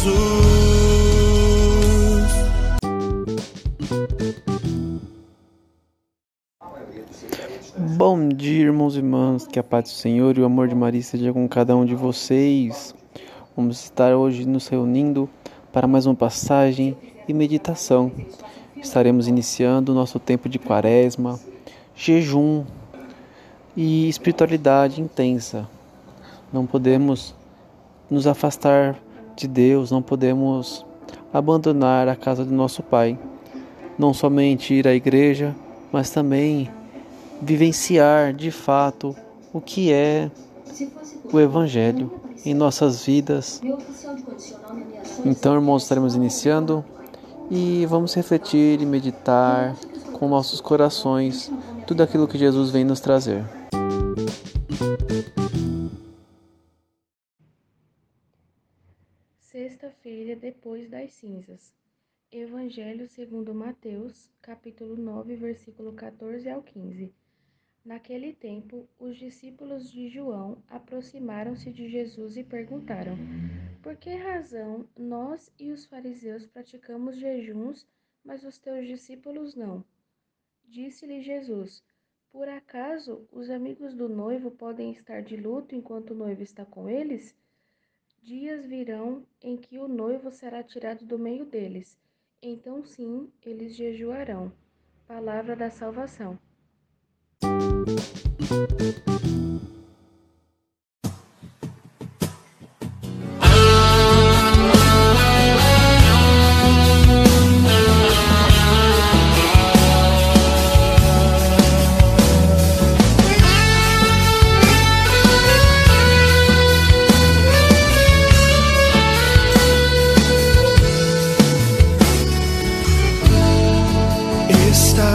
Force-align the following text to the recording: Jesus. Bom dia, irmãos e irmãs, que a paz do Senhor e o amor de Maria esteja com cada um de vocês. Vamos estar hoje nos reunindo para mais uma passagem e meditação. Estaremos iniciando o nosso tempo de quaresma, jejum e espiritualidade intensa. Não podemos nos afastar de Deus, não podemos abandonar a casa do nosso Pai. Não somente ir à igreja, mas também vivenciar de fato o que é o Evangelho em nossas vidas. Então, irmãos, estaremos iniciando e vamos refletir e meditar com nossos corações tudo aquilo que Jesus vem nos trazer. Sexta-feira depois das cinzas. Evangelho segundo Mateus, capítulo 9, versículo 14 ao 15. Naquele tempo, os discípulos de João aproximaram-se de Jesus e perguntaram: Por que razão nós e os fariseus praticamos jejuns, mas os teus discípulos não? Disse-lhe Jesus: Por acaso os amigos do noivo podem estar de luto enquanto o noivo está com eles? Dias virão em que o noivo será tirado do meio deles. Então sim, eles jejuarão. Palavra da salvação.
Jesus. 0.00 0.30
Bom 7.96 8.28
dia, 8.30 8.62
irmãos 8.62 8.94
e 8.94 8.98
irmãs, 8.98 9.46
que 9.46 9.58
a 9.58 9.62
paz 9.62 9.84
do 9.84 9.90
Senhor 9.90 10.38
e 10.38 10.40
o 10.40 10.46
amor 10.46 10.68
de 10.68 10.74
Maria 10.74 11.00
esteja 11.00 11.34
com 11.34 11.46
cada 11.46 11.76
um 11.76 11.84
de 11.84 11.94
vocês. 11.94 12.94
Vamos 13.54 13.84
estar 13.84 14.16
hoje 14.16 14.46
nos 14.46 14.68
reunindo 14.68 15.28
para 15.70 15.86
mais 15.86 16.06
uma 16.06 16.14
passagem 16.14 16.96
e 17.28 17.34
meditação. 17.34 18.10
Estaremos 18.76 19.28
iniciando 19.28 19.92
o 19.92 19.94
nosso 19.94 20.18
tempo 20.18 20.48
de 20.48 20.58
quaresma, 20.58 21.38
jejum 21.94 22.64
e 23.76 24.08
espiritualidade 24.08 25.02
intensa. 25.02 25.68
Não 26.50 26.64
podemos 26.64 27.34
nos 28.10 28.26
afastar 28.26 28.98
de 29.40 29.48
Deus, 29.48 29.90
não 29.90 30.02
podemos 30.02 30.84
abandonar 31.32 32.08
a 32.08 32.14
casa 32.14 32.44
do 32.44 32.52
nosso 32.52 32.82
Pai. 32.82 33.18
Não 33.98 34.12
somente 34.12 34.74
ir 34.74 34.86
à 34.86 34.94
igreja, 34.94 35.54
mas 35.90 36.10
também 36.10 36.70
vivenciar 37.40 38.34
de 38.34 38.50
fato 38.50 39.16
o 39.52 39.60
que 39.60 39.92
é 39.92 40.30
o 41.32 41.40
Evangelho 41.40 42.12
em 42.44 42.52
nossas 42.52 43.04
vidas. 43.04 43.62
Então, 45.24 45.54
irmãos, 45.54 45.82
estaremos 45.82 46.14
iniciando 46.14 46.84
e 47.50 47.86
vamos 47.86 48.14
refletir 48.14 48.80
e 48.80 48.86
meditar 48.86 49.74
com 50.12 50.28
nossos 50.28 50.60
corações 50.60 51.50
tudo 51.86 52.02
aquilo 52.02 52.28
que 52.28 52.38
Jesus 52.38 52.70
vem 52.70 52.84
nos 52.84 53.00
trazer. 53.00 53.59
Sexta-feira 59.50 60.36
depois 60.36 60.88
das 60.88 61.12
cinzas. 61.14 61.74
Evangelho 62.30 63.08
segundo 63.08 63.52
Mateus, 63.52 64.30
capítulo 64.40 64.96
9, 64.96 65.34
versículo 65.34 65.92
14 65.92 66.48
ao 66.48 66.62
15. 66.62 67.12
Naquele 67.84 68.32
tempo, 68.32 68.88
os 68.96 69.16
discípulos 69.16 69.90
de 69.90 70.08
João 70.08 70.62
aproximaram-se 70.68 71.72
de 71.72 71.88
Jesus 71.88 72.36
e 72.36 72.44
perguntaram: 72.44 73.16
Por 73.82 73.96
que 73.96 74.14
razão 74.14 74.88
nós 74.96 75.52
e 75.58 75.72
os 75.72 75.84
fariseus 75.84 76.46
praticamos 76.46 77.16
jejuns, 77.16 77.84
mas 78.24 78.44
os 78.44 78.56
teus 78.56 78.86
discípulos 78.86 79.56
não? 79.56 79.84
Disse-lhe 80.64 81.22
Jesus: 81.22 81.82
Por 82.30 82.48
acaso 82.48 83.26
os 83.32 83.50
amigos 83.50 83.94
do 83.94 84.08
noivo 84.08 84.52
podem 84.52 84.92
estar 84.92 85.22
de 85.22 85.36
luto 85.36 85.74
enquanto 85.74 86.12
o 86.12 86.16
noivo 86.16 86.40
está 86.40 86.64
com 86.64 86.88
eles? 86.88 87.34
Dias 88.22 88.66
virão 88.66 89.24
em 89.42 89.56
que 89.56 89.78
o 89.78 89.88
noivo 89.88 90.30
será 90.30 90.62
tirado 90.62 91.04
do 91.04 91.18
meio 91.18 91.46
deles. 91.46 91.98
Então 92.42 92.84
sim, 92.84 93.32
eles 93.44 93.74
jejuarão. 93.74 94.52
Palavra 95.06 95.56
da 95.56 95.70
salvação. 95.70 96.38